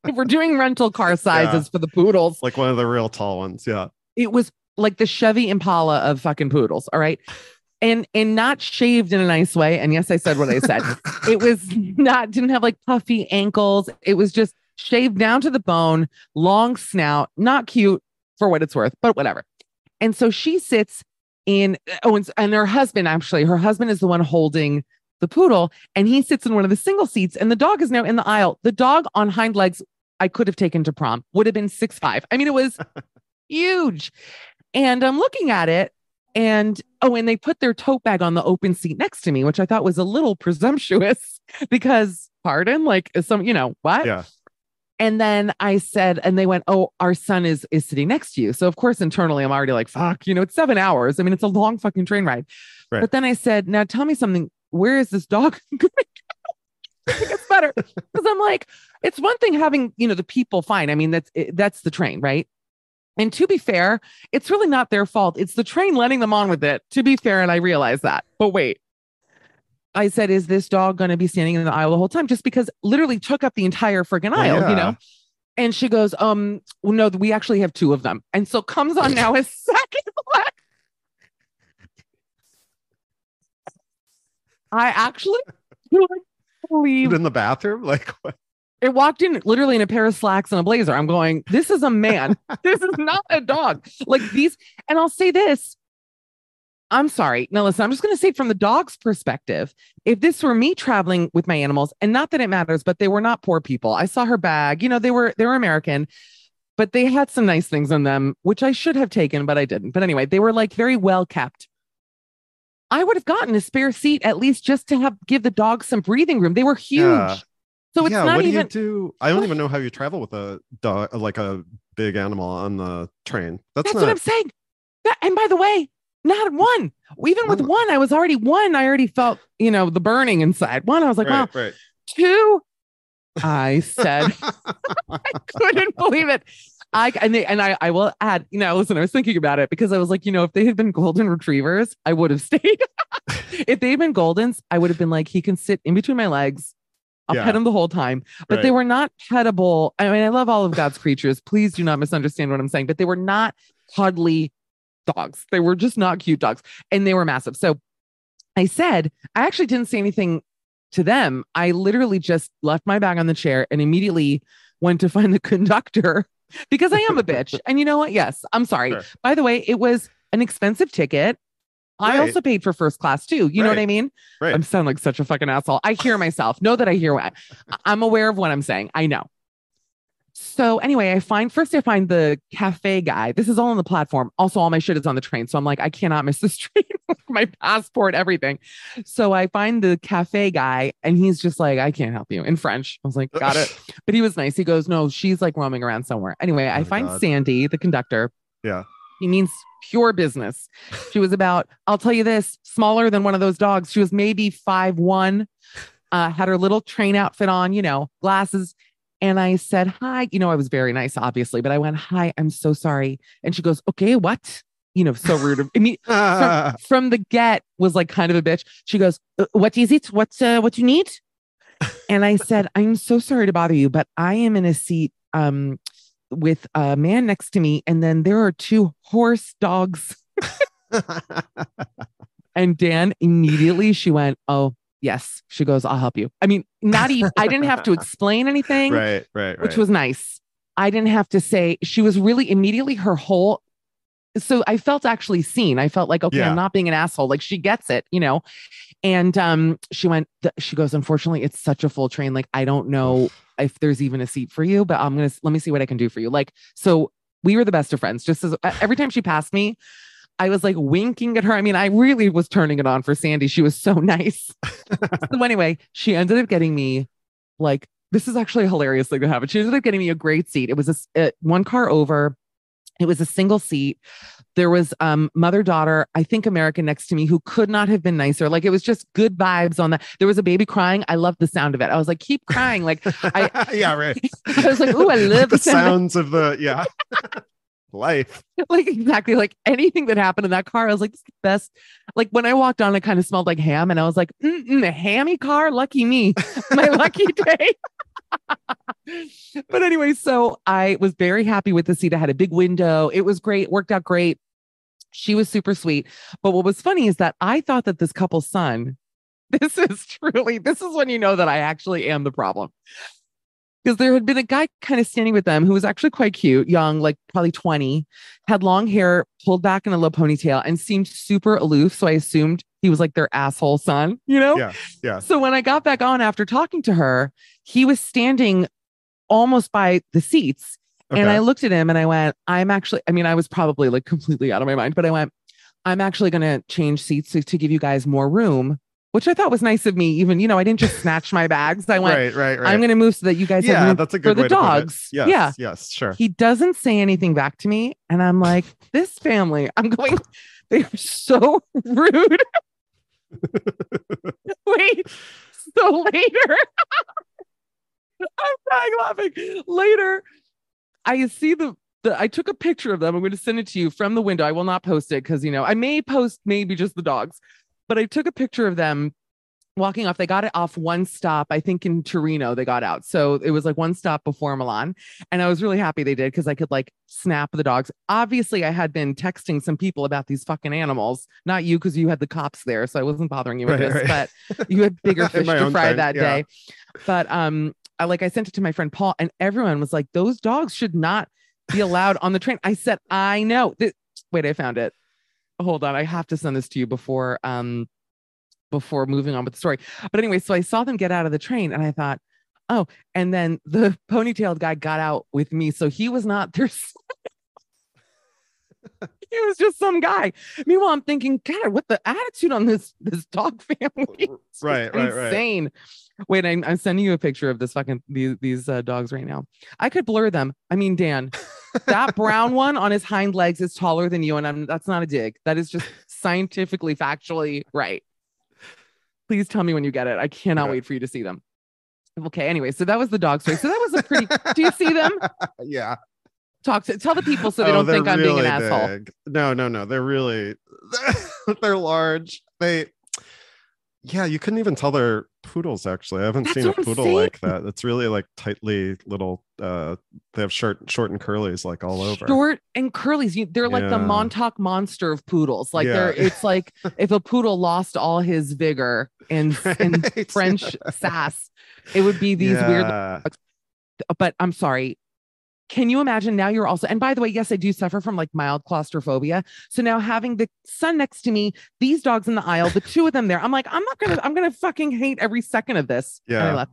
[0.05, 3.38] if we're doing rental car sizes for the poodles, like one of the real tall
[3.38, 3.66] ones.
[3.66, 3.88] Yeah.
[4.14, 6.88] it was like the Chevy Impala of fucking poodles.
[6.92, 7.18] All right.
[7.85, 9.79] And and not shaved in a nice way.
[9.79, 10.83] And yes, I said what I said.
[11.29, 13.90] it was not didn't have like puffy ankles.
[14.01, 18.03] It was just shaved down to the bone, long snout, not cute
[18.38, 19.44] for what it's worth, but whatever.
[20.01, 21.05] And so she sits
[21.47, 24.83] in oh, and, and her husband actually, her husband is the one holding
[25.20, 27.90] the poodle, and he sits in one of the single seats, and the dog is
[27.90, 28.59] now in the aisle.
[28.62, 29.83] The dog on hind legs,
[30.20, 32.25] I could have taken to prom, would have been six five.
[32.31, 32.79] I mean, it was
[33.49, 34.12] huge.
[34.73, 35.92] And I'm looking at it,
[36.35, 39.44] and oh, and they put their tote bag on the open seat next to me,
[39.44, 44.07] which I thought was a little presumptuous because, pardon, like some, you know, what?
[44.07, 44.25] Yeah.
[45.01, 48.42] And then I said, and they went, "Oh, our son is is sitting next to
[48.42, 51.18] you." So of course, internally, I'm already like, "Fuck," you know, it's seven hours.
[51.18, 52.47] I mean, it's a long fucking train ride.
[52.92, 53.01] Right.
[53.01, 54.51] But then I said, "Now tell me something.
[54.70, 55.90] Where is this dog going?
[57.09, 58.68] I think it's better because I'm like,
[59.03, 60.90] it's one thing having you know the people fine.
[60.90, 62.49] I mean, that's it, that's the train, right?
[63.16, 64.00] And to be fair,
[64.33, 65.38] it's really not their fault.
[65.38, 66.83] It's the train letting them on with it.
[66.92, 68.24] To be fair, and I realize that.
[68.38, 68.81] But wait,
[69.94, 72.27] I said, is this dog going to be standing in the aisle the whole time?
[72.27, 74.96] Just because literally took up the entire friggin' aisle, you know?
[75.57, 78.24] And she goes, um, well, no, we actually have two of them.
[78.33, 80.42] And so comes on now a second one.
[84.72, 85.38] I actually
[86.68, 87.85] believe in the bathroom.
[87.85, 88.35] Like what?
[88.85, 90.92] It walked in literally in a pair of slacks and a blazer.
[90.92, 92.37] I'm going, this is a man.
[92.62, 93.87] this is not a dog.
[94.07, 95.77] Like these, and I'll say this.
[96.90, 97.49] I'm sorry.
[97.51, 99.75] Now, listen, I'm just going to say from the dog's perspective.
[100.05, 103.09] If this were me traveling with my animals, and not that it matters, but they
[103.09, 103.94] were not poor people.
[103.94, 104.83] I saw her bag.
[104.83, 106.07] You know, they were they were American,
[106.77, 109.64] but they had some nice things in them, which I should have taken, but I
[109.64, 109.92] didn't.
[109.92, 111.68] But anyway, they were like very well kept.
[112.90, 115.85] I would have gotten a spare seat at least just to have give the dog
[115.85, 116.53] some breathing room.
[116.53, 117.01] They were huge.
[117.01, 117.38] Yeah.
[117.96, 119.14] So it's yeah, not what even do you do?
[119.20, 121.62] I don't even know how you travel with a dog, uh, like a
[121.96, 123.61] big animal on the train.
[123.74, 124.00] That's, That's not.
[124.02, 124.50] what I'm saying.
[125.04, 125.88] That, and by the way,
[126.24, 126.92] not one.
[127.24, 128.74] Even with one, I was already one.
[128.74, 130.85] I already felt, you know, the burning inside.
[130.85, 131.42] One, I was like, wow.
[131.42, 131.74] right, right.
[132.09, 132.62] Two,
[133.42, 134.33] I said,
[135.11, 135.18] I
[135.57, 136.42] couldn't believe it.
[136.92, 139.59] I and they, and I I will add, you know, listen, I was thinking about
[139.59, 142.30] it because I was like, you know, if they had been golden retrievers, I would
[142.30, 142.80] have stayed.
[143.66, 146.16] if they had been goldens, I would have been like, he can sit in between
[146.16, 146.74] my legs.
[147.29, 147.45] I'll Yeah.
[147.45, 148.23] pet him the whole time.
[148.49, 149.93] But they were not pettable.
[149.99, 151.41] I mean, I love all of God's creatures.
[151.41, 153.55] Please do not misunderstand what I'm saying, but they were not
[153.97, 154.53] cuddly
[155.07, 155.47] dogs.
[155.51, 156.63] They were just not cute dogs.
[156.91, 157.57] And they were massive.
[157.57, 157.81] So
[158.57, 160.43] I said, I actually didn't say anything
[160.93, 161.45] to them.
[161.55, 164.43] I literally just left my bag on the chair and immediately
[164.81, 166.27] went to find the conductor
[166.71, 167.59] because I am a bitch.
[167.67, 168.13] And you know what?
[168.13, 168.93] Yes, I'm sorry.
[168.93, 169.03] Sure.
[169.23, 171.39] By the way, it was an expensive ticket.
[171.98, 173.48] I also paid for first class too.
[173.48, 174.11] You know what I mean?
[174.40, 174.54] Right.
[174.54, 175.80] I'm sounding like such a fucking asshole.
[175.85, 176.61] I hear myself.
[176.61, 177.33] Know that I hear what
[177.85, 178.90] I'm aware of what I'm saying.
[178.94, 179.24] I know.
[180.37, 183.30] So anyway, I find first I find the cafe guy.
[183.30, 184.33] This is all on the platform.
[184.37, 185.46] Also, all my shit is on the train.
[185.46, 186.85] So I'm like, I cannot miss this train.
[187.28, 188.59] my passport, everything.
[189.04, 192.57] So I find the cafe guy and he's just like, I can't help you in
[192.57, 192.98] French.
[193.04, 193.72] I was like, got it.
[194.07, 194.57] But he was nice.
[194.57, 196.35] He goes, No, she's like roaming around somewhere.
[196.40, 197.20] Anyway, oh I Oh, find God.
[197.20, 198.33] Sandy, the conductor.
[198.64, 198.83] Yeah.
[199.25, 199.51] He means
[199.89, 200.69] pure business.
[201.11, 203.91] She was about, I'll tell you this, smaller than one of those dogs.
[203.91, 205.49] She was maybe five one,
[206.13, 208.75] uh, had her little train outfit on, you know, glasses.
[209.23, 210.29] And I said, Hi.
[210.31, 213.19] You know, I was very nice, obviously, but I went, Hi, I'm so sorry.
[213.43, 214.63] And she goes, Okay, what?
[214.95, 215.61] You know, so rude.
[215.61, 218.65] of- I mean, from, from the get was like kind of a bitch.
[218.85, 220.09] She goes, "Uh, What is it?
[220.13, 221.09] What's uh, what you need?
[222.11, 225.13] And I said, I'm so sorry to bother you, but I am in a seat
[225.33, 225.79] um
[226.35, 230.16] with a man next to me, and then there are two horse dogs.
[232.55, 235.42] And Dan immediately she went, Oh, yes.
[235.49, 236.31] She goes, I'll help you.
[236.40, 239.61] I mean, not even I didn't have to explain anything, right, right, right.
[239.61, 240.40] which was nice.
[240.77, 243.62] I didn't have to say she was really immediately her whole
[244.37, 245.79] so I felt actually seen.
[245.79, 246.51] I felt like, okay, Yeah.
[246.51, 247.29] I'm not being an asshole.
[247.29, 248.42] Like she gets it, you know.
[249.03, 252.33] And um, she went, she goes, unfortunately, it's such a full train.
[252.35, 255.53] Like, I don't know if there's even a seat for you, but I'm gonna let
[255.53, 256.31] me see what I can do for you.
[256.31, 258.25] Like, so we were the best of friends.
[258.25, 259.77] Just as every time she passed me,
[260.38, 261.53] I was like winking at her.
[261.53, 263.47] I mean, I really was turning it on for Sandy.
[263.47, 264.51] She was so nice.
[265.31, 267.09] so anyway, she ended up getting me
[267.59, 269.49] like this is actually a hilarious thing to happen.
[269.49, 270.70] She ended up getting me a great seat.
[270.70, 272.37] It was a, s- uh, one car over.
[273.00, 273.98] It was a single seat.
[274.57, 278.02] There was um mother daughter, I think American next to me, who could not have
[278.02, 278.48] been nicer.
[278.48, 280.02] Like it was just good vibes on that.
[280.18, 281.04] There was a baby crying.
[281.09, 281.90] I loved the sound of it.
[281.90, 282.85] I was like, keep crying.
[282.85, 284.18] Like I, yeah, right.
[284.46, 286.85] I was like, ooh, I love the the sounds of the yeah
[287.92, 288.42] life.
[288.68, 290.88] like exactly like anything that happened in that car.
[290.88, 291.70] I was like, this is the best.
[292.14, 294.30] Like when I walked on, it kind of smelled like ham, and I was like,
[294.42, 296.35] Mm-mm, a hammy car, lucky me,
[296.70, 297.72] my lucky day.
[299.69, 302.14] but anyway, so I was very happy with the seat.
[302.14, 303.09] I had a big window.
[303.09, 303.71] It was great.
[303.71, 304.38] Worked out great.
[305.11, 306.07] She was super sweet.
[306.43, 308.97] But what was funny is that I thought that this couple's son,
[309.51, 312.71] this is truly, this is when you know that I actually am the problem.
[313.85, 316.33] Because there had been a guy kind of standing with them who was actually quite
[316.33, 318.07] cute, young, like probably 20,
[318.49, 321.93] had long hair pulled back in a low ponytail and seemed super aloof.
[321.93, 324.57] So I assumed he was like their asshole son, you know?
[324.57, 325.19] Yeah, yeah.
[325.19, 327.31] So when I got back on after talking to her,
[327.62, 328.69] he was standing
[329.29, 330.79] almost by the seats.
[331.11, 333.89] And I looked at him and I went, I'm actually, I mean, I was probably
[333.89, 335.33] like completely out of my mind, but I went,
[335.85, 338.81] I'm actually going to change seats to, to give you guys more room,
[339.13, 340.09] which I thought was nice of me.
[340.15, 341.89] Even, you know, I didn't just snatch my bags.
[341.89, 342.73] I went, right, right, right.
[342.73, 344.43] I'm going to move so that you guys have yeah, that's a good for the
[344.43, 344.81] way to put it.
[344.81, 345.09] dogs.
[345.13, 345.53] Yes, Yeah.
[345.59, 346.15] yes, sure.
[346.15, 347.97] He doesn't say anything back to me.
[348.11, 350.19] And I'm like, this family, I'm going,
[350.71, 352.43] they are so rude.
[354.67, 355.07] Wait,
[355.77, 356.57] so later,
[358.39, 359.63] I'm dying laughing.
[359.67, 360.23] Later,
[361.05, 363.15] I see the, the, I took a picture of them.
[363.15, 364.45] I'm going to send it to you from the window.
[364.45, 367.41] I will not post it because, you know, I may post maybe just the dogs,
[367.89, 369.15] but I took a picture of them
[369.77, 370.17] walking off.
[370.17, 373.05] They got it off one stop, I think in Torino, they got out.
[373.05, 374.95] So it was like one stop before Milan.
[375.33, 377.91] And I was really happy they did because I could like snap the dogs.
[378.09, 382.09] Obviously, I had been texting some people about these fucking animals, not you because you
[382.09, 382.87] had the cops there.
[382.87, 384.31] So I wasn't bothering you with Right, this, right.
[384.57, 386.23] but you had bigger fish to fry time, that yeah.
[386.23, 386.45] day.
[387.07, 390.07] But um, I like I sent it to my friend Paul, and everyone was like,
[390.12, 391.28] those dogs should not
[391.72, 392.59] be allowed on the train.
[392.64, 393.74] I said, I know.
[394.33, 394.92] Wait, I found it.
[395.61, 397.88] Hold on, I have to send this to you before um
[398.70, 399.78] before moving on with the story.
[400.11, 402.20] But anyway, so I saw them get out of the train and I thought,
[402.68, 405.70] oh, and then the ponytailed guy got out with me.
[405.70, 407.02] So he was not their son.
[409.31, 410.33] He was just some guy.
[410.66, 414.29] Meanwhile, I'm thinking, God, what the attitude on this this dog family?
[414.62, 415.27] Right, right, right.
[415.27, 415.73] insane.
[416.29, 419.27] Wait, I'm, I'm sending you a picture of this fucking these these uh, dogs right
[419.27, 419.44] now.
[419.81, 420.55] I could blur them.
[420.70, 421.33] I mean, Dan,
[421.87, 425.03] that brown one on his hind legs is taller than you, and I'm that's not
[425.03, 425.37] a dig.
[425.44, 428.03] That is just scientifically, factually right.
[429.29, 430.18] Please tell me when you get it.
[430.18, 430.70] I cannot Okay.
[430.73, 431.42] wait for you to see them.
[432.27, 432.47] Okay.
[432.49, 433.57] Anyway, so that was the dog story.
[433.57, 434.27] So that was a pretty.
[434.55, 435.11] do you see them?
[435.64, 435.97] yeah.
[436.64, 439.00] Talk to tell the people so they Oh, don't think I'm being an really asshole.
[439.27, 439.85] No, no, no.
[439.85, 440.55] They're really
[441.61, 442.42] they're large.
[442.61, 442.87] They
[444.07, 446.22] yeah, you couldn't even tell they're poodles actually.
[446.22, 447.64] I haven't That's seen a poodle like that.
[447.64, 449.97] It's really like tightly little uh
[450.34, 452.26] they have short short and curlies like all over.
[452.26, 453.34] Short and curlies.
[453.34, 455.72] You, they're like the Montauk monster of poodles.
[455.72, 456.12] Like they're.
[456.12, 461.51] It's like if a poodle lost all his vigor and and French sass,
[461.95, 462.86] it would be these weird.
[462.86, 463.20] Yeah.
[464.18, 464.99] But I'm sorry.
[465.69, 468.17] Can you imagine now you're also, and by the way, yes, I do suffer from
[468.17, 469.43] like mild claustrophobia.
[469.71, 473.07] So now having the son next to me, these dogs in the aisle, the two
[473.07, 475.87] of them there, I'm like, I'm not gonna, I'm gonna fucking hate every second of
[475.87, 476.21] this.
[476.27, 476.67] Yeah.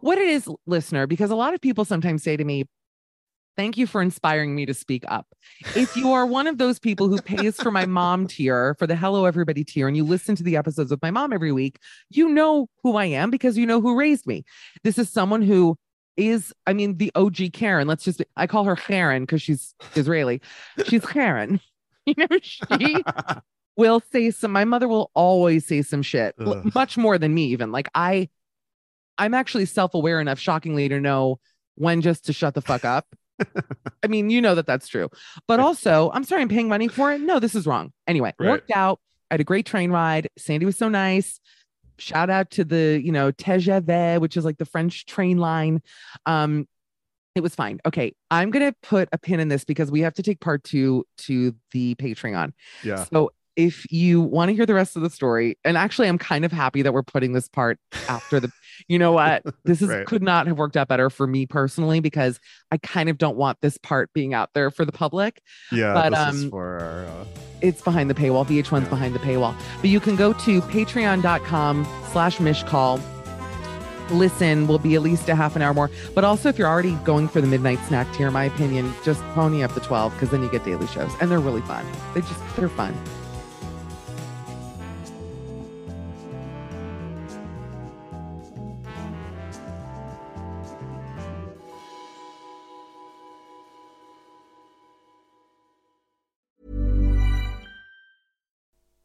[0.00, 2.64] What it is, listener, because a lot of people sometimes say to me,
[3.56, 5.26] Thank you for inspiring me to speak up.
[5.76, 8.96] If you are one of those people who pays for my mom tier, for the
[8.96, 11.78] Hello Everybody tier, and you listen to the episodes with my mom every week,
[12.08, 14.44] you know who I am because you know who raised me.
[14.82, 15.76] This is someone who
[16.20, 17.88] is, I mean, the OG Karen.
[17.88, 20.40] Let's just, I call her Karen because she's Israeli.
[20.84, 21.60] She's Karen.
[22.06, 23.04] You know, she
[23.76, 26.74] will say some, my mother will always say some shit, Ugh.
[26.74, 27.70] much more than me, even.
[27.72, 28.30] Like, I,
[29.18, 31.38] I'm actually self aware enough, shockingly, to know
[31.74, 33.06] when just to shut the fuck up.
[34.02, 35.10] I mean, you know that that's true.
[35.46, 37.20] But also, I'm sorry, I'm paying money for it.
[37.20, 37.92] No, this is wrong.
[38.06, 38.48] Anyway, Right.
[38.48, 38.98] worked out.
[39.30, 40.28] I had a great train ride.
[40.38, 41.38] Sandy was so nice.
[42.00, 45.82] Shout out to the, you know, TGV, which is like the French train line.
[46.26, 46.66] Um,
[47.34, 47.80] it was fine.
[47.86, 51.04] Okay, I'm gonna put a pin in this because we have to take part two
[51.18, 52.52] to the Patreon.
[52.82, 53.04] Yeah.
[53.04, 56.44] So if you want to hear the rest of the story, and actually, I'm kind
[56.44, 57.78] of happy that we're putting this part
[58.08, 58.50] after the.
[58.88, 59.42] You know what?
[59.64, 60.06] This is Right.
[60.06, 62.40] could not have worked out better for me personally because
[62.72, 65.40] I kind of don't want this part being out there for the public.
[65.70, 65.92] Yeah.
[65.92, 67.24] But, um, for our, uh,
[67.62, 68.46] It's behind the paywall.
[68.46, 68.88] VH1's Yeah.
[68.90, 69.54] behind the paywall.
[69.80, 73.00] But you can go to patreon.com slash michcoll.
[74.10, 75.88] Listen, will be at least a half an hour more.
[76.14, 79.22] But also, if you're already going for the midnight snack tier, in my opinion, just
[79.34, 81.86] pony up the 12 because then you get daily shows and they're really fun.
[82.14, 82.92] They just, they're fun.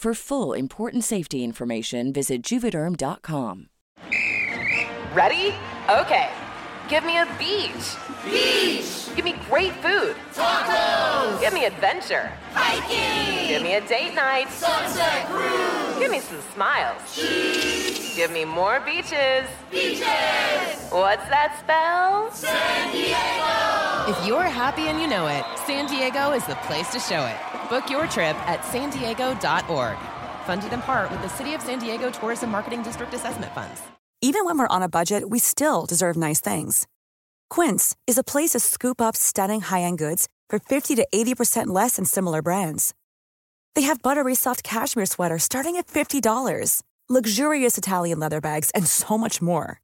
[0.00, 3.66] For full important safety information, visit juvederm.com.
[5.12, 5.54] Ready?
[5.90, 6.30] Okay.
[6.88, 7.96] Give me a beach.
[8.24, 9.14] Beach.
[9.14, 10.16] Give me great food.
[10.32, 11.38] Tacos.
[11.42, 12.32] Give me adventure.
[12.54, 13.48] Hiking.
[13.48, 14.48] Give me a date night.
[14.48, 15.98] Sunset cruise.
[15.98, 17.02] Give me some smiles.
[17.14, 18.16] Cheese.
[18.16, 19.44] Give me more beaches.
[19.70, 20.88] Beaches.
[20.88, 22.32] What's that spell?
[22.32, 24.18] San Diego!
[24.18, 27.49] If you're happy and you know it, San Diego is the place to show it.
[27.70, 29.96] Book your trip at san diego.org.
[30.44, 33.80] Funded in part with the City of San Diego Tourism Marketing District Assessment Funds.
[34.20, 36.88] Even when we're on a budget, we still deserve nice things.
[37.48, 41.96] Quince is a place to scoop up stunning high-end goods for 50 to 80% less
[41.96, 42.92] than similar brands.
[43.76, 49.16] They have buttery soft cashmere sweaters starting at $50, luxurious Italian leather bags, and so
[49.16, 49.80] much more.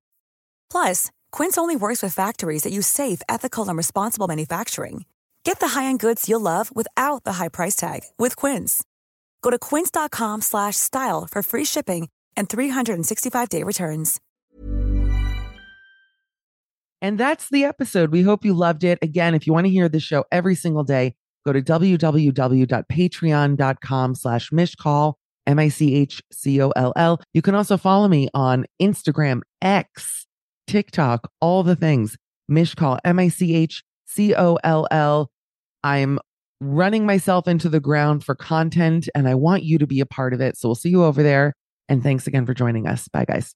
[0.71, 5.05] Plus, Quince only works with factories that use safe, ethical, and responsible manufacturing.
[5.47, 8.83] Get the high-end goods you'll love without the high price tag with Quince.
[9.43, 14.21] Go to quince.com slash style for free shipping and 365-day returns.
[17.01, 18.11] And that's the episode.
[18.11, 18.99] We hope you loved it.
[19.03, 24.51] Again, if you want to hear the show every single day, go to www.patreon.com slash
[24.51, 25.15] michcoll,
[25.47, 27.21] M-I-C-H-C-O-L-L.
[27.35, 30.27] You can also follow me on Instagram, X,
[30.67, 32.17] TikTok, all the things.
[32.51, 35.31] Michcoll, M-I-C-H-C-O-L-L.
[35.85, 36.19] I'm
[36.61, 40.33] running myself into the ground for content and I want you to be a part
[40.33, 40.57] of it.
[40.57, 41.55] So we'll see you over there.
[41.89, 43.09] And thanks again for joining us.
[43.09, 43.55] Bye, guys.